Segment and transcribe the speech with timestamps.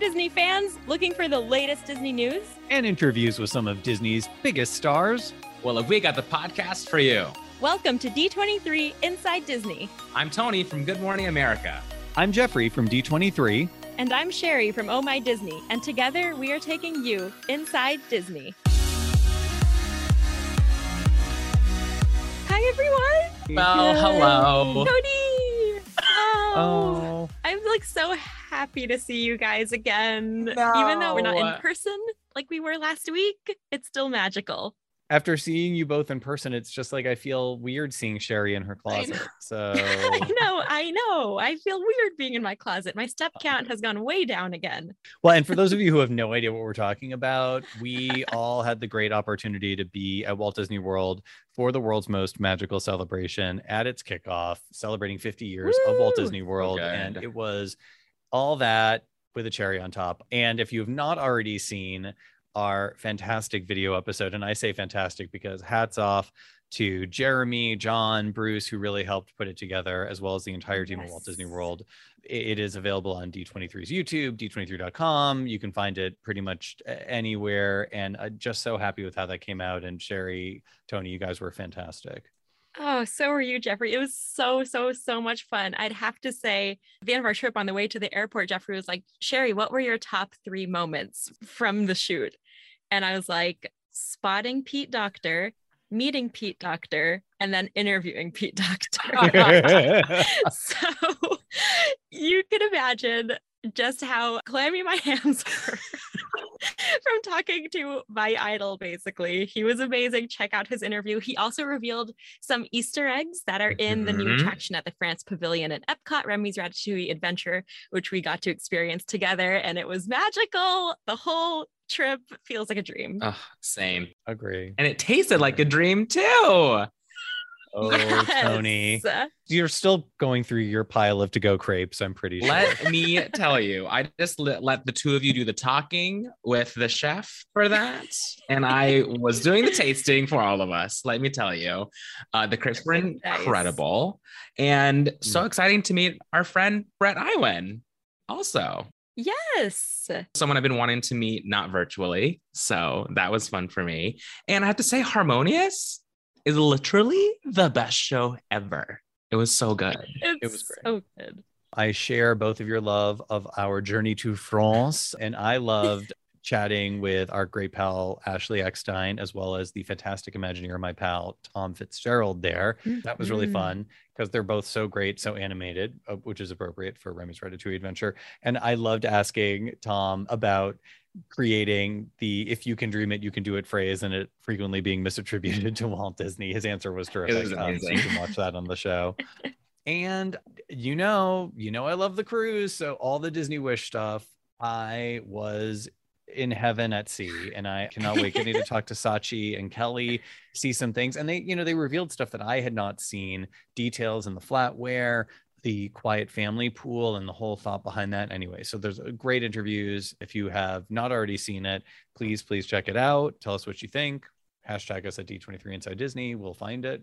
[0.00, 2.42] Disney fans, looking for the latest Disney news?
[2.70, 5.32] And interviews with some of Disney's biggest stars.
[5.62, 7.26] Well, have we got the podcast for you?
[7.60, 9.88] Welcome to D23 Inside Disney.
[10.14, 11.82] I'm Tony from Good Morning America.
[12.16, 13.68] I'm Jeffrey from D23.
[13.98, 15.60] And I'm Sherry from Oh My Disney.
[15.68, 18.54] And together we are taking you inside Disney.
[22.46, 23.56] Hi, everyone.
[23.56, 24.84] Well, hello.
[24.84, 25.84] Cody.
[26.60, 30.44] Oh, Oh, I'm like so happy to see you guys again.
[30.44, 30.72] No.
[30.76, 31.96] Even though we're not in person
[32.34, 34.74] like we were last week, it's still magical.
[35.10, 38.62] after seeing you both in person, it's just like I feel weird seeing Sherry in
[38.62, 39.18] her closet.
[39.40, 41.38] So I know, I know.
[41.38, 42.94] I feel weird being in my closet.
[42.94, 44.94] My step count has gone way down again.
[45.22, 48.24] Well, and for those of you who have no idea what we're talking about, we
[48.34, 51.22] all had the great opportunity to be at Walt Disney World
[51.54, 56.42] for the world's most magical celebration at its kickoff, celebrating 50 years of Walt Disney
[56.42, 56.80] World.
[56.80, 56.88] Okay.
[56.88, 57.76] And it was
[58.30, 60.26] all that with a cherry on top.
[60.32, 62.12] And if you have not already seen
[62.54, 66.32] our fantastic video episode, and I say fantastic because hats off
[66.70, 70.84] to Jeremy, John, Bruce, who really helped put it together, as well as the entire
[70.84, 71.82] team of Walt Disney World.
[72.24, 75.46] It is available on D23's YouTube, D23.com.
[75.46, 77.88] You can find it pretty much anywhere.
[77.92, 79.84] And I'm just so happy with how that came out.
[79.84, 82.24] And Sherry, Tony, you guys were fantastic.
[82.80, 83.92] Oh, so were you, Jeffrey.
[83.92, 85.74] It was so, so, so much fun.
[85.74, 88.14] I'd have to say, at the end of our trip on the way to the
[88.14, 92.36] airport, Jeffrey was like, Sherry, what were your top three moments from the shoot?
[92.90, 95.52] And I was like, spotting Pete Docter,
[95.90, 99.16] meeting Pete Docter, and then interviewing Pete Docter.
[100.50, 101.38] so
[102.10, 103.32] you can imagine
[103.74, 105.78] just how clammy my hands were
[107.02, 111.62] from talking to my idol basically he was amazing check out his interview he also
[111.64, 114.40] revealed some easter eggs that are in the new Mhm.
[114.40, 119.04] attraction at the france pavilion at epcot remy's ratatouille adventure which we got to experience
[119.04, 124.08] together and it was magical the whole trip feels like a dream Ugh, same.
[124.26, 124.74] Agree.
[124.76, 126.84] And it tasted like a dream too.
[127.74, 128.42] Oh, Yes.
[128.42, 129.02] Tony.
[129.46, 132.48] You're still going through your pile of to go crepes, I'm pretty sure.
[132.48, 136.30] Let me tell you, I just let, let the two of you do the talking
[136.44, 138.06] with the chef for that.
[138.48, 141.02] And I was doing the tasting for all of us.
[141.04, 141.88] Let me tell you,
[142.34, 143.14] uh, the crepes were Nice.
[143.24, 144.20] incredible
[144.58, 147.80] and so exciting to meet our friend Brett Iwen
[148.28, 148.86] also.
[149.16, 149.94] yes
[150.34, 152.40] someone I've been wanting to meet, not virtually.
[152.54, 154.20] So that was fun for me.
[154.46, 156.02] And I have to say, Harmonious
[156.44, 159.00] is literally the best show ever.
[159.30, 159.96] It was so good.
[160.22, 160.78] it's was great.
[160.84, 161.42] so good
[161.74, 166.98] I share both of your love of our journey to France, and I loved chatting
[167.02, 171.74] with our great pal Ashley Eckstein, as well as the fantastic Imagineer, my pal Tom
[171.74, 172.40] Fitzgerald.
[172.40, 173.52] There, that was really Mhm.
[173.52, 177.76] fun because they're both so great, so animated, uh, which is appropriate for Remy's Ratatouille
[177.76, 178.14] adventure.
[178.42, 180.78] And I loved asking Tom about
[181.28, 184.80] creating the "if you can dream it, you can do it" phrase, and it frequently
[184.80, 186.52] being misattributed to Walt Disney.
[186.52, 187.42] His answer was terrific.
[187.42, 189.16] was um, so you can watch that on the show.
[189.86, 190.36] And
[190.68, 192.74] you know, you know, I love the cruise.
[192.74, 194.26] So all the Disney Wish stuff,
[194.60, 195.88] I was
[196.34, 198.34] in heaven at sea, and I cannot wait.
[198.34, 200.22] Getting to talk to Sachi and Kelly,
[200.54, 203.48] see some things, and they, you know, they revealed stuff that I had not seen,
[203.74, 205.24] details in the flatware,
[205.62, 208.30] the quiet family pool, and the whole thought behind that.
[208.32, 210.14] Anyway, so there's uh, great interviews.
[210.20, 211.82] If you have not already seen it,
[212.16, 213.34] please, please check it out.
[213.40, 214.24] Tell us what you think.
[214.68, 216.34] Hashtag us at D23 Inside Disney.
[216.34, 217.02] We'll find it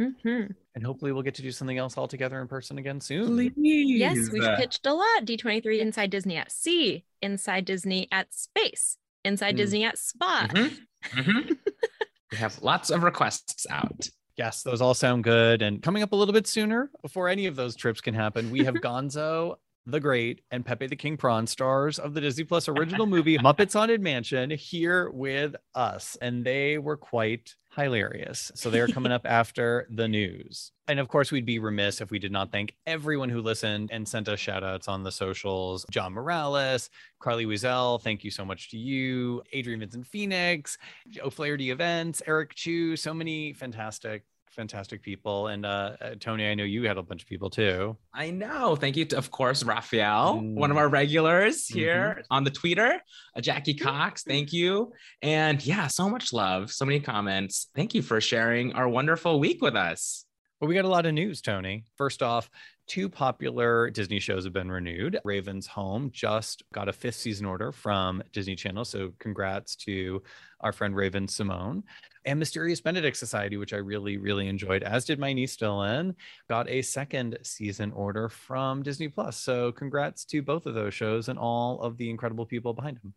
[0.00, 0.54] Mhm.
[0.76, 3.52] and hopefully we'll get to do something else all together in person again soon.
[3.56, 5.24] Yes, we've pitched a lot.
[5.24, 9.56] D23 Inside Disney at Sea, Inside Disney at Space, Inside Mm.
[9.56, 10.46] Disney at Spa.
[10.50, 10.78] Mhm.
[11.02, 11.58] Mhm.
[12.30, 14.08] we have lots of requests out.
[14.38, 15.62] Yes, those all sound good.
[15.62, 18.64] And coming up a little bit sooner, before any of those trips can happen, we
[18.64, 19.56] have Gonzo
[19.88, 23.72] the Great and Pepe the King Prawn stars of the Disney Plus original movie Muppets
[23.72, 28.52] Haunted Mansion here with us, and they were quite hilarious.
[28.54, 30.72] So they're coming up after the news.
[30.88, 34.06] And of course, we'd be remiss if we did not thank everyone who listened and
[34.06, 35.86] sent us shout outs on the socials.
[35.90, 39.42] John Morales, Carly Wiesel, thank you so much to you.
[39.52, 40.76] Adrian Vincent Phoenix,
[41.22, 45.48] O'Flaherty Events, Eric Chu, so many fantastic, fantastic people.
[45.48, 47.96] And uh, uh, Tony, I know you had a bunch of people too.
[48.14, 48.76] I know.
[48.76, 50.54] Thank you to, of course, Raphael, Mm.
[50.54, 53.00] one of our regulars here on the Twitter.
[53.36, 54.92] Uh, Jackie Cox, thank you.
[55.22, 57.68] And yeah, so much love, so many comments.
[57.74, 60.24] Thank you for sharing our wonderful week with us.
[60.60, 61.84] Well, we got a lot of news, Tony.
[61.96, 62.50] First off,
[62.88, 65.20] two popular Disney shows have been renewed.
[65.24, 68.84] Raven's Home just got a fifth season order from Disney Channel.
[68.84, 70.20] So congrats to
[70.60, 71.84] our friend Raven-Symoné.
[72.28, 76.14] And Mysterious Benedict Society, which I really, really enjoyed, as did my niece Dylan,
[76.46, 79.38] got a second season order from Disney Plus.
[79.38, 83.14] So congrats to both of those shows and all of the incredible people behind them.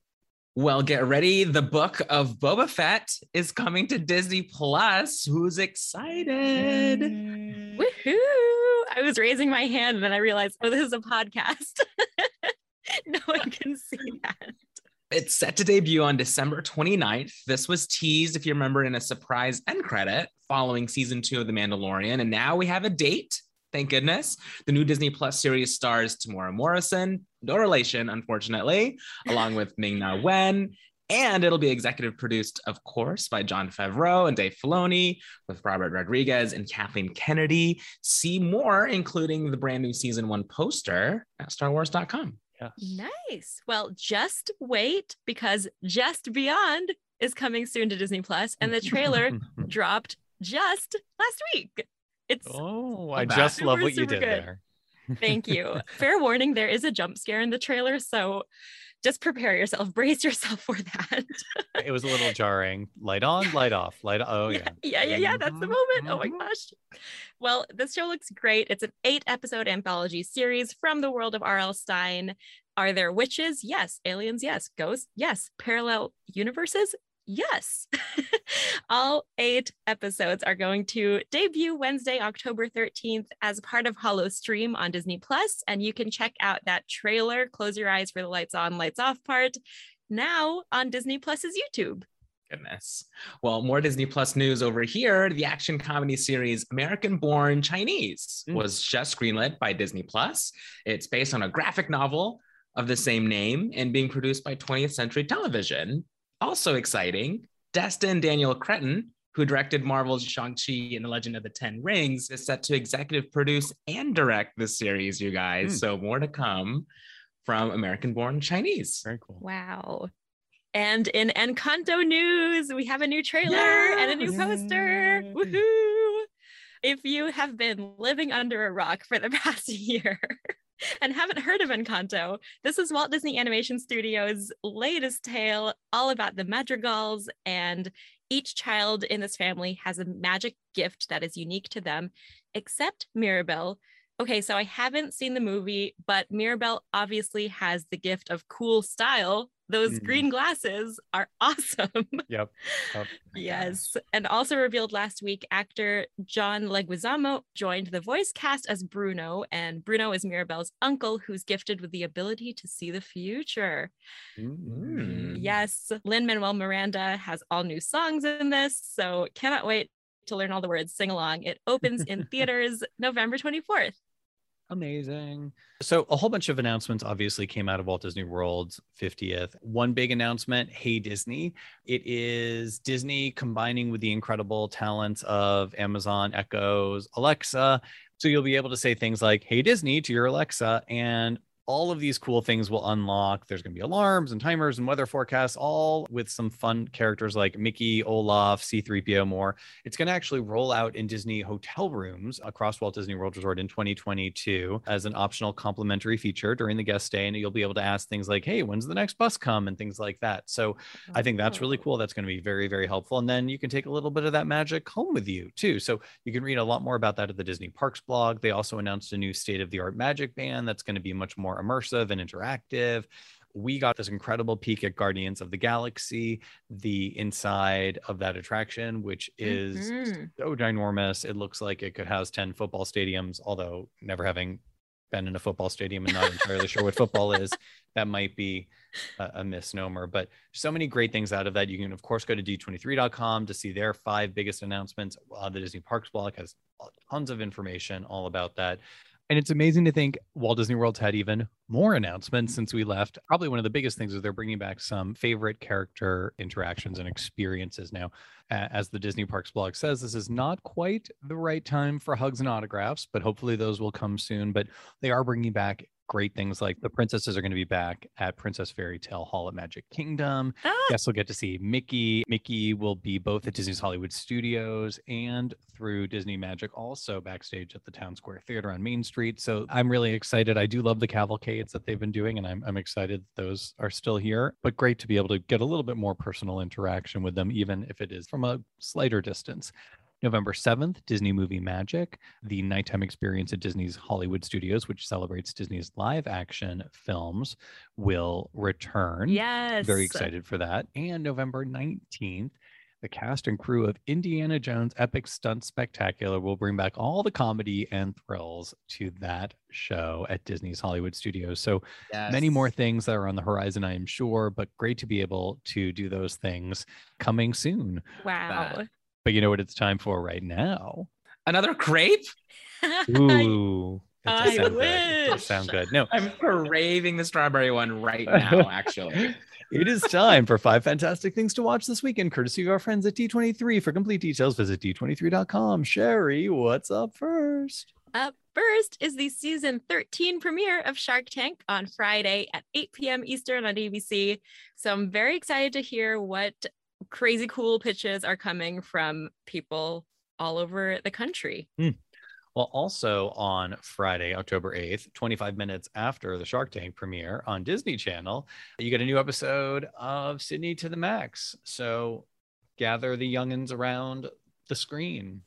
[0.56, 1.44] Well, get ready.
[1.44, 5.26] The book of Boba Fett is coming to Disney Plus.
[5.26, 7.02] Who's excited?
[7.02, 8.16] Woohoo!
[8.96, 11.82] I was raising my hand and then I realized, oh, this is a podcast.
[13.08, 14.54] no one can see that.
[15.12, 17.34] It's set to debut on December 29th.
[17.46, 21.48] This was teased, if you remember, in a surprise end credit following season two of
[21.48, 22.22] The Mandalorian.
[22.22, 23.42] And now we have a date.
[23.74, 24.38] Thank goodness.
[24.66, 30.16] The new Disney Plus series stars Temuera Morrison, no relation, unfortunately, along with Ming Na
[30.16, 30.78] Wen.
[31.10, 35.18] And it'll be executive produced, of course, by Jon Favreau and Dave Filoni,
[35.50, 37.82] with Robert Rodriguez and Kathleen Kennedy.
[38.02, 42.38] See more, including the brand new season one poster at StarWars.com.
[42.62, 43.08] Yes.
[43.30, 43.62] Nice.
[43.68, 49.32] Well, just wait because Just Beyond is coming soon to Disney Plus, and the trailer
[49.68, 51.88] dropped just last week.
[52.30, 54.24] It's oh, I just super, love what you did good.
[54.24, 54.60] there.
[55.20, 55.82] Thank you.
[55.88, 58.44] Fair warning, there is a jump scare in the trailer, so
[59.04, 61.26] just prepare yourself, brace yourself for that.
[61.84, 62.90] it was a little jarring.
[63.00, 64.22] Light on, light off, light.
[64.26, 64.70] Oh yeah.
[64.84, 65.38] yeah, yeah, yeah.
[65.38, 66.08] That's the moment.
[66.08, 66.38] Oh my mm-hmm.
[66.38, 66.74] gosh.
[67.40, 68.68] Well, this show looks great.
[68.70, 71.74] It's an eight-episode anthology series from the world of R.L.
[71.74, 72.36] Stine.
[72.78, 73.64] Are there witches?
[73.64, 74.00] Yes.
[74.06, 74.44] Aliens?
[74.44, 74.70] Yes.
[74.78, 75.08] Ghosts?
[75.16, 75.50] Yes.
[75.58, 76.96] Parallel universes?
[77.26, 77.88] Yes.
[78.90, 84.92] All eight episodes are going to debut Wednesday, October 13th as part of Hallowstream on
[84.92, 88.56] Disney Plus, and you can check out that trailer, Close Your Eyes for the Lights
[88.56, 89.56] On, Lights Off part,
[90.10, 92.04] now on Disney Plus's YouTube.
[92.52, 93.06] Goodness.
[93.42, 95.30] Well, more Disney Plus news over here.
[95.30, 98.56] The action comedy series American Born Chinese mm.
[98.56, 100.52] was just greenlit by Disney Plus.
[100.86, 102.42] It's based on a graphic novel
[102.76, 106.04] of the same name and being produced by 20th Century Television.
[106.42, 111.82] Also exciting, Destin Daniel Cretton, who directed Marvel's Shang-Chi and the Legend of the Ten
[111.84, 115.76] Rings, is set to executive produce and direct this series, you guys.
[115.76, 115.80] Mm.
[115.80, 116.88] So more to come
[117.46, 119.02] from American Born Chinese.
[119.04, 119.38] Very cool.
[119.40, 120.08] Wow.
[120.74, 123.98] And in Encanto news, we have a new trailer yes!
[124.00, 125.22] and a new poster.
[125.24, 126.24] Woohoo!
[126.82, 130.20] If you have been living under a rock for the past year,
[131.02, 136.36] and haven't heard of Encanto, this is Walt Disney Animation Studios' latest tale, all about
[136.36, 137.30] the madrigals.
[137.46, 137.92] And
[138.30, 142.12] each child in this family has a magic gift that is unique to them,
[142.54, 143.80] except Mirabel.
[144.22, 148.82] Okay, so I haven't seen the movie, but Mirabel obviously has the gift of cool
[148.82, 150.04] style those mm.
[150.04, 152.08] green glasses are awesome.
[152.28, 152.52] Yep.
[152.96, 153.04] Oh,
[153.36, 153.96] yes.
[154.14, 159.84] And also revealed last week, actor John Leguizamo joined the voice cast as Bruno, and
[159.84, 163.92] Bruno is Mirabel's uncle who's gifted with the ability to see the future.
[164.38, 165.38] Mm.
[165.40, 165.92] Yes.
[166.04, 169.90] Lin Manuel Miranda has all new songs in this, so cannot wait
[170.28, 171.44] to learn all the words, sing along.
[171.44, 173.96] It opens in theaters November 24th.
[174.72, 175.52] Amazing.
[175.82, 179.54] So, a whole bunch of announcements obviously came out of Walt Disney World's 50th.
[179.60, 181.54] One big announcement Hey Disney.
[181.86, 187.82] It is Disney combining with the incredible talents of Amazon Echoes, Alexa.
[188.18, 191.92] So, you'll be able to say things like, Hey Disney to your Alexa, and all
[191.92, 193.48] of these cool things will unlock.
[193.48, 197.36] There's going to be alarms and timers and weather forecasts, all with some fun characters
[197.36, 199.56] like Mickey, Olaf, C3PO, more.
[199.86, 203.60] It's going to actually roll out in Disney hotel rooms across Walt Disney World Resort
[203.60, 207.28] in 2022 as an optional complimentary feature during the guest stay.
[207.28, 209.68] And you'll be able to ask things like, hey, when's the next bus come?
[209.68, 210.50] And things like that.
[210.50, 211.98] So oh, I think that's really cool.
[211.98, 213.20] That's going to be very, very helpful.
[213.20, 215.80] And then you can take a little bit of that magic home with you too.
[215.80, 218.42] So you can read a lot more about that at the Disney Parks blog.
[218.42, 221.14] They also announced a new state of the art magic band that's going to be
[221.14, 223.06] much more immersive and interactive.
[223.54, 229.04] We got this incredible peek at Guardians of the Galaxy, the inside of that attraction,
[229.04, 230.24] which is mm-hmm.
[230.38, 231.26] so ginormous.
[231.26, 234.60] It looks like it could house 10 football stadiums, although never having
[235.12, 237.52] been in a football stadium and not entirely sure what football is,
[237.96, 238.68] that might be
[239.20, 240.08] a, a, misnomer.
[240.08, 241.68] But so many great things out of that.
[241.68, 245.18] You can, of course, go to d23.com to see their five biggest announcements.
[245.36, 246.56] Uh, the Disney Parks blog has
[247.10, 248.80] tons of information all about that.
[249.32, 253.18] And it's amazing to think Walt Disney World's had even more announcements since we left.
[253.30, 257.08] Probably one of the biggest things is they're bringing back some favorite character interactions and
[257.08, 258.12] experiences now.
[258.50, 262.42] As the Disney Parks blog says, this is not quite the right time for hugs
[262.42, 264.52] and autographs, but hopefully those will come soon.
[264.52, 264.68] But
[265.00, 268.36] they are bringing back great things like the princesses are going to be back at
[268.36, 270.54] Princess Fairy Tale Hall at Magic Kingdom.
[270.66, 272.26] Ah, Guests will get to see Mickey.
[272.28, 277.86] Mickey will be both at Disney's Hollywood Studios and through Disney Magic, also backstage at
[277.86, 279.40] the Town Square Theater on Main Street.
[279.40, 280.58] So I'm really excited.
[280.58, 283.90] I do love the cavalcades that they've been doing, and I'm, I'm excited those are
[283.90, 284.54] still here.
[284.64, 287.54] But great to be able to get a little bit more personal interaction with them,
[287.54, 289.72] even if it is from a slighter distance.
[290.22, 295.92] November 7th, Disney Movie Magic, the nighttime experience at Disney's Hollywood Studios, which celebrates Disney's
[295.96, 297.56] live action films,
[297.98, 299.30] will return.
[299.30, 299.86] yes.
[299.86, 300.88] Very excited for that.
[300.96, 302.52] And November 19th,
[303.02, 307.32] the cast and crew of Indiana Jones Epic Stunt Spectacular will bring back all the
[307.32, 311.60] comedy and thrills to that show at Disney's Hollywood Studios.
[311.60, 311.82] So
[312.14, 315.20] many more things that are on the horizon, I am sure, but great to be
[315.20, 316.86] able to do those things
[317.20, 318.04] coming soon.
[318.24, 318.74] Wow.
[318.76, 318.88] But
[319.30, 321.08] you know what it's time for right now?
[321.46, 322.26] Another crepe?
[323.10, 324.02] Ooh.
[324.24, 325.34] That does I sound good.
[325.34, 325.92] It sound good.
[325.92, 329.36] No, I'm craving the strawberry one right now, actually.
[329.72, 333.06] it is time for five fantastic things to watch this weekend, courtesy of our friends
[333.06, 333.82] at D23.
[333.82, 335.84] For complete details, visit D23.com.
[335.84, 337.94] Sherry, what's up first?
[338.14, 343.24] Up first is the season 13 premiere of Shark Tank on Friday at 8 p.m.
[343.26, 344.40] Eastern on ABC.
[344.76, 346.54] So I'm very excited to hear what
[347.12, 350.06] crazy cool pitches are coming from people
[350.40, 351.70] all over the country.
[351.78, 351.90] Hmm.
[352.56, 357.96] Well, also on Friday, October 8th, 25 minutes after the Shark Tank premiere on Disney
[357.96, 358.46] Channel,
[358.78, 361.56] you get a new episode of Sydney to the Max.
[361.64, 362.26] So
[362.78, 364.28] gather the youngins around
[364.68, 365.44] the screen.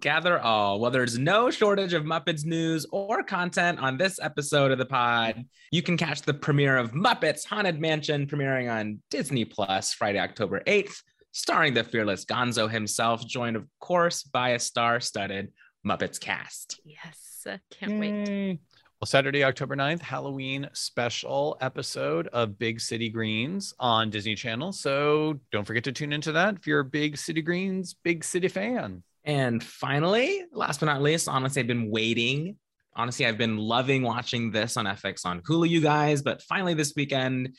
[0.00, 0.80] Gather all.
[0.80, 5.44] Well, there's no shortage of Muppets news or content on this episode of the pod.
[5.70, 10.60] You can catch the premiere of Muppets Haunted Mansion premiering on Disney Plus Friday, October
[10.66, 15.52] 8th, starring the fearless Gonzo himself, joined, of course, by a star studded
[15.86, 16.80] Muppets cast.
[16.84, 18.58] Yes, uh, can't wait.
[19.00, 24.72] Well, Saturday, October 9th, Halloween special episode of Big City Greens on Disney Channel.
[24.72, 28.48] So don't forget to tune into that if you're a big City Greens, big city
[28.48, 29.04] fan.
[29.26, 32.56] And finally, last but not least, honestly, I've been waiting.
[32.94, 36.22] Honestly, I've been loving watching this on FX on Hulu, you guys.
[36.22, 37.56] But finally, this weekend,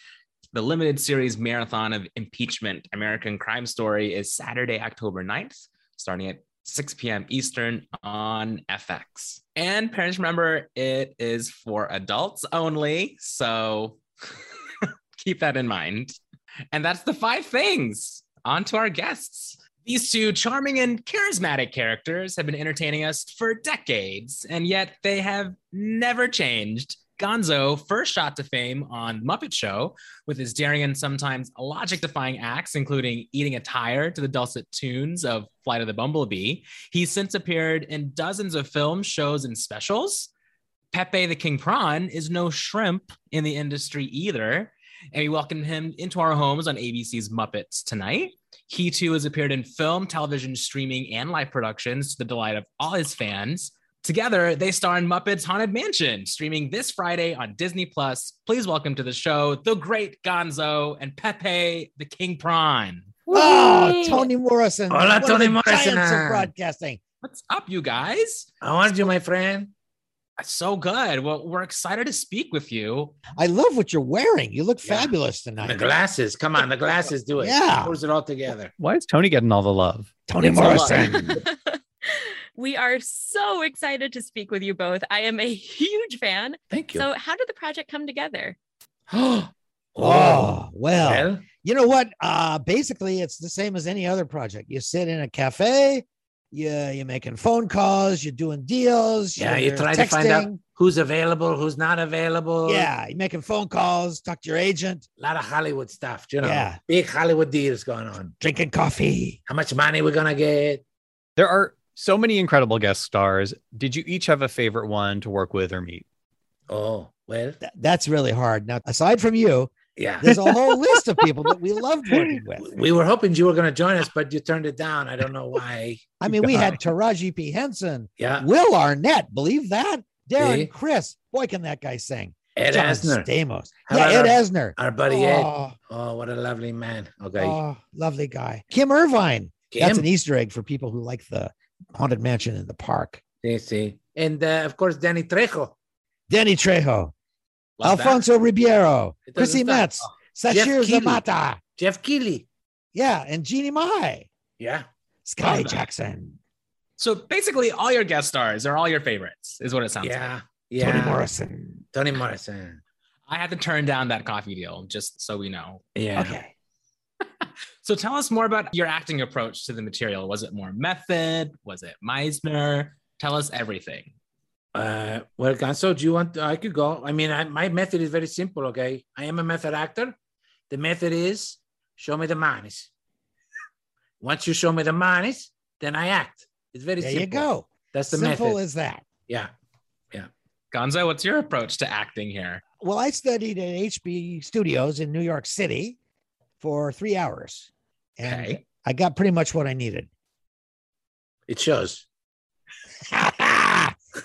[0.54, 6.40] the limited series marathon of Impeachment American Crime Story is Saturday, October 9th, starting at
[6.64, 7.26] 6 p.m.
[7.30, 9.42] Eastern on FX.
[9.58, 13.18] And parents, remember, it is for adults only.
[13.20, 13.98] So
[15.18, 16.12] keep that in mind.
[16.72, 18.24] And that's the five things.
[18.46, 19.58] On to our guests.
[19.88, 25.22] These two charming and charismatic characters have been entertaining us for decades, and yet they
[25.22, 26.98] have never changed.
[27.18, 29.96] Gonzo first shot to fame on Muppet Show
[30.28, 34.70] with his daring and sometimes logic defying acts, including eating a tire to the dulcet
[34.74, 36.64] tunes of Flight of the Bumblebee.
[36.92, 40.28] He's since appeared in dozens of films, shows, and specials.
[40.92, 44.74] Pepe the King Prawn is no shrimp in the industry either.
[45.14, 48.32] And we welcome him into our homes on ABC's Muppets tonight.
[48.68, 52.66] He too has appeared in film, television, streaming, and live productions to the delight of
[52.80, 53.72] all his fans.
[54.04, 58.34] Together, they star in Muppets Haunted Mansion, streaming this Friday on Disney Plus.
[58.46, 63.04] Please welcome to the show the great Gonzo and Pepe the King Prawn.
[63.28, 64.90] Oh, ah, Tony Morrison.
[64.90, 65.96] Hola, one Tony Morrison.
[65.96, 67.00] giants of broadcasting.
[67.20, 68.46] What's up, you guys?
[68.62, 69.70] How are you, my friend?
[70.44, 71.20] So good.
[71.20, 73.16] Well, we're excited to speak with you.
[73.38, 74.52] I love what you're wearing.
[74.52, 75.00] You look Yeah.
[75.00, 76.36] fabulous The glasses.
[76.36, 77.48] Come on, the glasses do it.
[77.48, 77.84] Yeah.
[77.84, 78.72] Pulls it all together.
[78.78, 80.14] Why is Tony getting all the love?
[80.28, 80.58] Tony It's.
[80.58, 81.44] Morrison.
[82.56, 85.04] we are so excited to speak with you both.
[85.10, 86.58] I am a huge fan.
[86.70, 87.00] Thank you.
[87.00, 88.58] So, how did the project come together?
[89.14, 89.50] oh,
[89.96, 92.10] oh, well, well, you know what?
[92.22, 94.70] Uh, basically, it's the same as any other project.
[94.70, 96.06] You sit in a cafe,
[96.52, 99.38] you, you're making phone calls, you're doing deals.
[99.38, 102.72] yeah, you you're try to find out who's available, who's not available.
[102.72, 106.42] Yeah, you're making phone calls, talk to your agent, A lot of Hollywood stuff, you
[106.42, 106.48] know.
[106.48, 106.78] Yeah.
[106.88, 108.34] Big Hollywood deals going on.
[108.40, 109.42] drinking coffee.
[109.46, 110.86] How much money we're gonna get?
[111.36, 113.54] There are so many incredible guest stars.
[113.76, 116.06] Did you each have a favorite one to work with or meet?
[116.70, 118.68] Oh, well, Th- that's really hard.
[118.68, 120.20] Now, aside from you, yeah.
[120.22, 122.74] there's a whole list of people that we loved working with.
[122.76, 125.08] We were hoping you were gonna join us, but you turned it down.
[125.08, 125.98] I don't know why.
[126.22, 127.52] I mean, we had Taraji P.
[127.52, 128.44] Henson, Yeah.
[128.44, 130.02] Will Arnett, believe that?
[130.30, 130.66] Darren See?
[130.68, 132.34] Criss, boy, can that guy sing.
[132.58, 133.70] Ed John Asner, Stamos.
[133.86, 134.74] How yeah, Ed our- Asner.
[134.78, 135.44] our buddy Ed.
[135.44, 137.08] Oh, Oh, what a lovely man.
[137.24, 137.46] Okay.
[137.46, 138.64] oh, lovely guy.
[138.72, 139.52] Kim Irvine.
[139.78, 141.52] That's an Easter egg for people who like the
[141.94, 143.22] haunted mansion in the park.
[143.46, 144.00] See, see.
[144.16, 145.74] And uh, of course, Danny Trejo.
[146.30, 147.12] Danny Trejo,
[147.80, 148.08] Love that.
[148.08, 149.68] Alfonso Ribeiro, It Chrissy stop.
[149.68, 151.00] Metz, Oh, Sasheer Keighley.
[151.02, 151.60] Zamata.
[151.78, 152.48] Jeff Keighley.
[152.94, 154.26] Yeah, and Jeannie Mai,
[154.60, 154.84] Yeah.
[155.26, 155.68] Skai Love that.
[155.70, 156.40] Jackson.
[156.96, 160.16] So basically, all your guest stars are all your favorites, is what it sounds like.
[160.18, 160.42] Yeah.
[160.70, 160.92] Yeah.
[160.92, 161.86] Toni Morrison.
[161.94, 162.82] Toni Morrison.
[163.30, 165.82] I had to turn down that coffee deal, just so we know.
[165.96, 166.22] Yeah.
[166.22, 166.54] Okay.
[167.84, 170.28] So tell us more about your acting approach to the material.
[170.28, 171.52] Was it more method?
[171.64, 172.90] Was it Meisner?
[173.18, 174.12] Tell us everything.
[174.76, 176.38] Uh, well, Ganso, do you want?
[176.38, 177.02] I could go.
[177.04, 178.66] I mean, I, my method is very simple.
[178.68, 180.16] Okay, I am a method actor.
[180.70, 181.58] The method is
[181.96, 182.90] show me the monies.
[184.20, 186.48] Once you show me the monies, then I act.
[186.74, 187.14] It's very simple.
[187.16, 187.40] There simple.
[187.40, 187.68] you go.
[187.94, 188.62] That's the Simple method.
[188.64, 189.04] as that.
[189.28, 189.48] Yeah,
[190.14, 190.26] yeah.
[190.74, 192.62] Gonzo, what's your approach to acting here?
[192.82, 195.98] Well, I studied at HB Studios in New York City
[196.60, 197.72] for three hours,
[198.20, 198.66] and Okay.
[198.86, 200.08] I got pretty much what I needed.
[201.48, 202.06] It shows.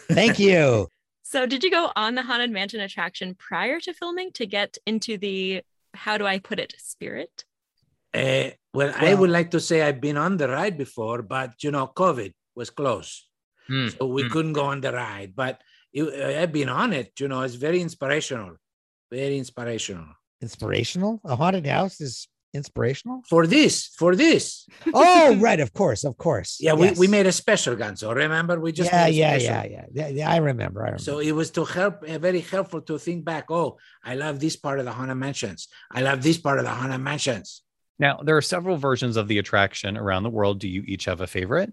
[0.09, 0.89] Thank you.
[1.25, 5.17] So, did you go on the Haunted Mansion attraction prior to filming to get into
[5.17, 5.63] the,
[5.95, 7.45] how do I put it, spirit?
[8.13, 11.71] Uh, well, I would like to say I've been on the ride before, but you
[11.71, 13.29] know, COVID was closed,
[13.67, 14.29] Hmm, so we hmm.
[14.29, 15.35] couldn't go on the ride.
[15.35, 17.13] But it, uh, I've been on it.
[17.19, 18.57] You know, it's very inspirational.
[19.11, 20.07] Very inspirational.
[20.41, 21.21] Inspirational.
[21.25, 23.23] A haunted house is inspirational.
[23.29, 24.67] For this, for this.
[24.95, 25.61] Oh, right.
[25.61, 26.05] Of course.
[26.05, 26.59] Of course.
[26.61, 28.15] Yeah, we, we made a special Ganso.
[28.15, 29.55] Remember, we just yeah, made a yeah, special.
[29.55, 30.31] yeah, yeah, yeah, yeah.
[30.31, 30.81] I remember.
[30.83, 31.03] I remember.
[31.03, 33.51] So it was to help, uh, very helpful to think back.
[33.51, 35.69] Oh, I love this part of the Haunted Mansions.
[35.91, 37.63] I love this part of the Haunted Mansions.
[37.99, 40.59] Now, there are several versions of the attraction around the world.
[40.59, 41.73] Do you each have a favorite?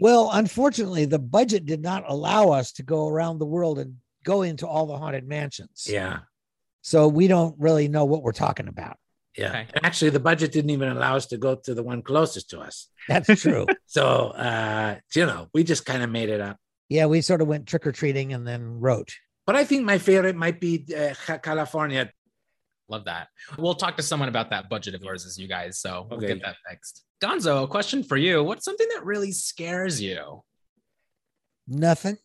[0.00, 4.42] Well, unfortunately, the budget did not allow us to go around the world and go
[4.42, 5.86] into all the haunted mansions.
[5.88, 6.20] Yeah,
[6.82, 8.96] So we don't really know what we're talking about.
[9.36, 9.48] Yeah.
[9.48, 9.66] Okay.
[9.74, 12.60] And actually, the budget didn't even allow us to go to the one closest to
[12.60, 12.88] us.
[13.08, 13.66] That's true.
[13.86, 16.56] So, uh, you know, we just kind of made it up.
[16.88, 19.12] yeah, we sort of went trick or treating and then wrote.
[19.46, 22.10] But I think my favorite might be uh, California.
[22.88, 23.28] Love that.
[23.58, 25.78] We'll talk to someone about that budget of yours as you guys.
[25.78, 26.28] So we'll Okay.
[26.34, 27.04] get that fixed.
[27.22, 28.42] Gonzo, a question for you.
[28.42, 30.42] What's something that really scares you?
[31.68, 32.16] Nothing.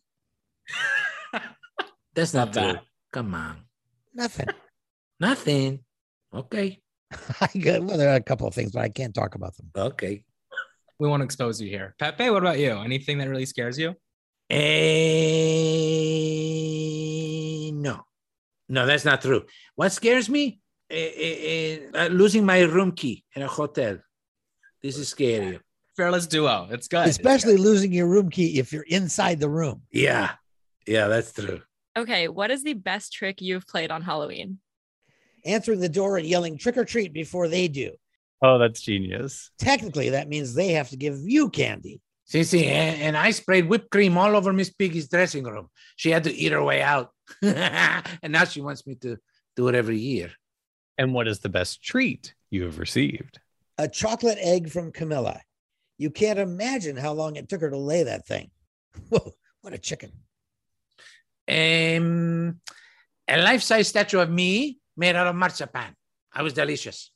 [2.14, 2.72] That's Love not true.
[2.74, 2.82] that.
[3.12, 3.58] Come on.
[4.14, 4.48] Nothing.
[5.20, 5.80] Nothing.
[6.34, 6.80] Okay.
[7.40, 9.70] I got, well, there are a couple of things, but I can't talk about them.
[9.76, 10.24] Okay.
[10.98, 11.94] We won't expose you here.
[11.98, 12.72] Pepe, what about you?
[12.78, 13.94] Anything that really scares you?
[14.50, 14.56] Eh,
[17.72, 18.04] no,
[18.68, 19.44] no, that's not true.
[19.76, 20.60] What scares me?
[20.90, 21.36] Eh, eh,
[21.94, 23.98] eh, uh, losing my room key in a hotel.
[24.82, 25.60] This is scary.
[25.96, 26.68] Fearless duo.
[26.70, 27.06] It's good.
[27.06, 29.82] It's Especially losing your room key if you're inside the room.
[29.92, 30.32] Yeah,
[30.86, 31.60] yeah, that's true.
[31.96, 34.60] Okay, what is the best trick you've played on Halloween?
[35.48, 37.92] Answering the door and yelling trick or treat before they do.
[38.42, 39.50] Oh, that's genius.
[39.58, 42.02] Technically, that means they have to give you candy.
[42.26, 45.70] See, see, and, and I sprayed whipped cream all over Miss Piggy's dressing room.
[45.96, 47.10] She had to eat her way out,
[47.42, 49.16] and now she wants me to
[49.56, 50.30] do it every year.
[50.98, 53.40] And what is the best treat you have received?
[53.78, 55.40] A chocolate egg from Camilla.
[55.96, 58.50] You can't imagine how long it took her to lay that thing.
[59.08, 59.32] Whoa,
[59.62, 60.12] what a chicken.
[61.48, 62.60] Um,
[63.26, 65.94] a life-size statue of me made out of marzipan.
[66.32, 67.10] I was delicious.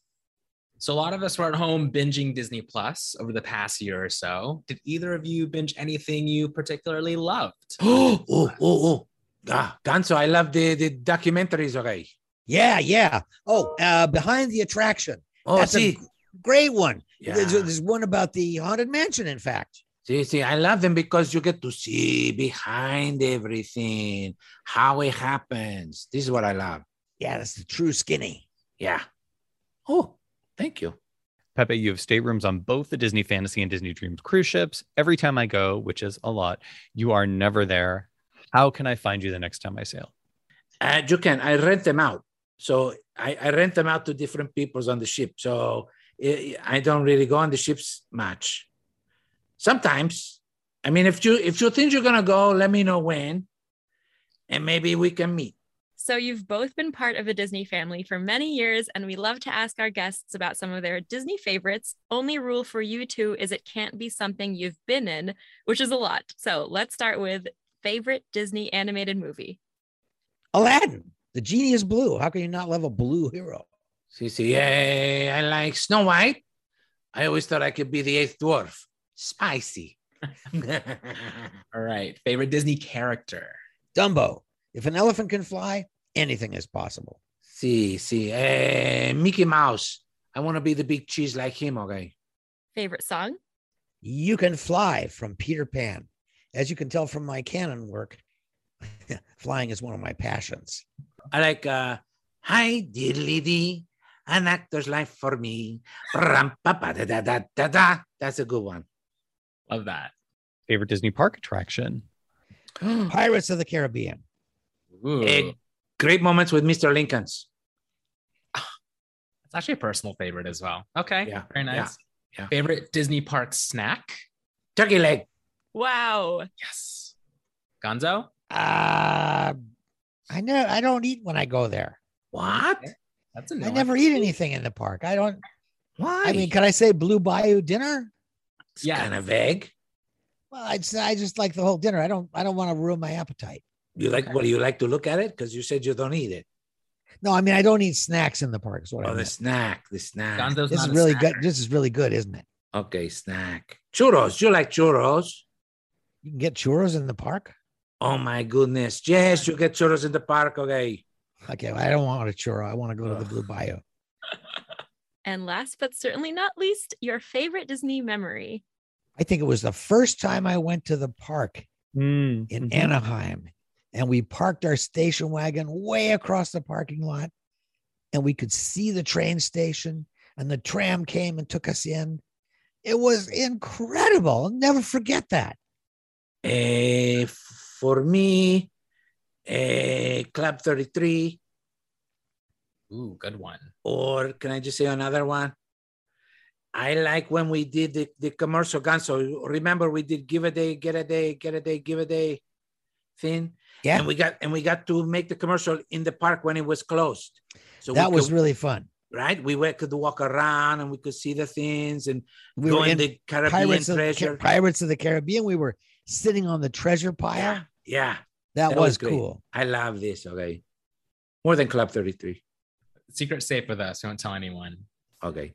[0.78, 4.04] So a lot of us were at home binging Disney Plus over the past year
[4.04, 4.64] or so.
[4.66, 7.76] Did either of you binge anything you particularly loved?
[7.80, 9.06] oh, oh, oh, oh.
[9.48, 12.08] Ah, Ganso, I love the, the documentaries, okay?
[12.46, 13.22] Yeah, yeah.
[13.46, 15.22] Oh, uh, behind the attraction.
[15.46, 17.02] Oh, That's see, a great one.
[17.20, 17.34] yeah.
[17.34, 19.82] There's, there's one about the haunted mansion, in fact.
[20.04, 26.08] see, see, I love them because you get to see behind everything, how it happens.
[26.12, 26.82] This is what I love.
[27.22, 28.48] Yeah, that's the true skinny.
[28.80, 29.00] Yeah.
[29.88, 30.16] Oh,
[30.58, 30.94] thank you.
[31.54, 34.82] Pepe, you have staterooms on both the Disney Fantasy and Disney Dreams cruise ships.
[34.96, 36.60] Every time I go, which is a lot,
[36.94, 38.08] you are never there.
[38.52, 40.12] How can I find you the next time I sail?
[40.80, 41.40] Uh, you can.
[41.40, 42.24] I rent them out.
[42.58, 45.34] So I, I rent them out to different peoples on the ship.
[45.36, 48.68] So I I don't really go on the ships much.
[49.58, 50.40] Sometimes,
[50.82, 53.46] I mean, if you if you think you're gonna go, let me know when,
[54.48, 55.54] and maybe we can meet.
[56.04, 59.38] So, you've both been part of the Disney family for many years, and we love
[59.40, 61.94] to ask our guests about some of their Disney favorites.
[62.10, 65.34] Only rule for you two is it can't be something you've been in,
[65.64, 66.24] which is a lot.
[66.36, 67.46] So, let's start with
[67.84, 69.60] favorite Disney animated movie.
[70.52, 71.12] Aladdin.
[71.34, 72.18] The genie is blue.
[72.18, 73.64] How can you not love a blue hero?
[74.08, 76.44] See, see, yeah, I like Snow White.
[77.14, 78.76] I always thought I could be the eighth dwarf.
[79.14, 79.98] Spicy.
[80.52, 82.18] All right.
[82.24, 83.46] Favorite Disney character?
[83.96, 84.42] Dumbo.
[84.74, 87.20] If an elephant can fly, anything is possible.
[87.42, 90.00] see, see, eh, Mickey Mouse.
[90.34, 91.78] I want to be the big cheese like him.
[91.78, 92.14] Okay.
[92.74, 93.36] Favorite song?
[94.00, 96.08] You can fly from Peter Pan.
[96.54, 98.18] As you can tell from my canon work,
[99.38, 100.84] flying is one of my passions.
[101.32, 101.98] I like uh
[102.44, 103.84] Hi diddly dee,
[104.26, 105.80] an actor's life for me.
[106.12, 107.98] Ram, pa, pa, da, da, da, da, da.
[108.18, 108.84] That's a good one.
[109.70, 110.10] Love that.
[110.66, 112.02] Favorite Disney park attraction?
[112.80, 114.24] Pirates of the Caribbean.
[115.06, 115.54] Ooh.
[116.02, 116.92] Great moments with Mr.
[116.92, 117.46] Lincoln's.
[118.56, 120.84] It's actually a personal favorite as well.
[120.98, 121.26] Okay.
[121.28, 121.96] Yeah, Very nice.
[122.36, 122.48] yeah.
[122.48, 124.16] Favorite Disney park snack?
[124.74, 125.26] Turkey leg.
[125.74, 126.42] Wow.
[126.58, 127.14] Yes.
[127.84, 128.28] Gonzo?
[128.50, 129.54] Uh,
[130.30, 132.00] I know I don't eat when I go there.
[132.32, 132.82] What?
[133.34, 135.04] That's a I never eat anything in the park.
[135.04, 135.38] I don't.
[135.98, 136.24] Why?
[136.26, 138.10] I mean, can I say Blue Bayou dinner?
[138.74, 138.98] it's Yeah.
[138.98, 139.70] kind of vague.
[140.50, 142.00] Well, I'd say I just like the whole dinner.
[142.00, 142.28] I don't.
[142.34, 143.62] I don't want to ruin my appetite.
[143.96, 145.30] You like what do you like to look at it?
[145.36, 146.46] Because you said you don't eat it.
[147.20, 148.84] No, I mean I don't eat snacks in the park.
[148.84, 150.38] Is what I Oh, the snack, the snack.
[150.38, 151.20] Gonzo's This is really snacker.
[151.20, 151.34] good.
[151.42, 152.44] This is really good, isn't it?
[152.74, 153.78] Okay, snack.
[153.92, 154.40] Churros.
[154.40, 155.30] You like churros?
[156.22, 157.52] You can get churros in the park.
[158.00, 159.06] Oh my goodness.
[159.06, 160.58] Yes, you get churros in the park.
[160.58, 161.04] Okay.
[161.50, 162.68] Okay, well, I don't want a churro.
[162.70, 163.76] I want to go to the Blue Bayou.
[165.24, 168.64] And last but certainly not least, your favorite Disney memory.
[169.20, 171.64] I think it was the first time I went to the park
[171.96, 172.74] Mm, in mhm.
[172.74, 173.44] Anaheim,
[173.92, 177.30] and we parked our station wagon way across the parking lot,
[178.12, 182.20] and we could see the train station, and the tram came and took us in.
[182.84, 184.44] It was incredible.
[184.44, 185.56] I'll never forget that.
[186.42, 187.26] Eh,
[187.78, 188.70] for me,
[189.46, 191.38] eh, Club 33,
[192.92, 193.60] Ooh, good one.
[193.84, 195.52] or can I just say another one?
[196.74, 198.98] I like when we did the, the commercial gun.
[199.00, 202.06] So remember we did give a day, get a day, get a day, give a
[202.06, 202.40] day
[203.18, 203.52] thing.
[203.84, 203.98] Yeah.
[203.98, 206.64] And we got and we got to make the commercial in the park when it
[206.64, 207.40] was closed.
[207.80, 208.88] So that was could- really fun.
[209.12, 209.42] right.
[209.42, 212.22] We went, could walk around and we could see the things and
[212.56, 215.44] We go were in in the Caribbean Pirates of, the Pirates of the Caribbean.
[215.44, 217.36] We were sitting on the treasure pile.
[217.36, 218.16] yeah, yeah.
[218.54, 219.42] That, That was, was cool.
[219.52, 220.26] I love this.
[220.26, 220.62] Okay.
[221.44, 222.42] More than Club 33.
[223.10, 224.00] Secret safe with us.
[224.00, 224.76] Don't tell anyone.
[225.24, 225.54] Okay.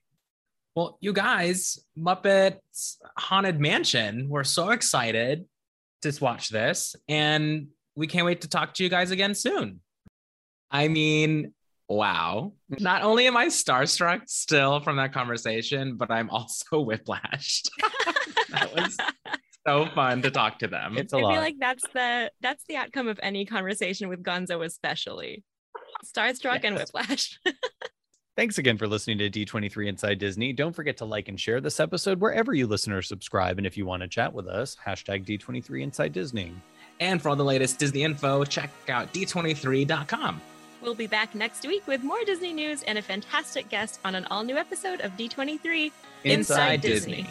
[0.75, 5.45] Well, you guys, Muppets Haunted Mansion, we're so excited
[6.11, 9.81] to watch this, and we can't wait to talk to you guys again soon.
[10.69, 11.53] I mean,
[11.87, 12.53] wow.
[12.69, 17.69] Not only am I starstruck still from that conversation, but I'm also whiplashed.
[18.49, 18.97] that was
[19.65, 20.97] so fun to talk to them.
[20.97, 21.31] It's a I lot.
[21.33, 25.43] feel like that's the that's the outcome of any conversation with Gonzo, especially.
[26.05, 27.39] Starstruck and Whiplash.
[28.37, 30.53] Thanks again for listening to D23 Inside Disney.
[30.53, 33.57] Don't forget to like and share this episode wherever you listen or subscribe.
[33.57, 36.53] And if you want to chat with us, hashtag D23 Inside Disney.
[36.99, 40.39] and for all the latest Disney info, check out d23.com.
[40.83, 44.25] we'll be back next week with more Disney news and a fantastic guest on an
[44.25, 45.91] all new episode of D23
[46.23, 47.23] Inside Disney.
[47.23, 47.29] Disney.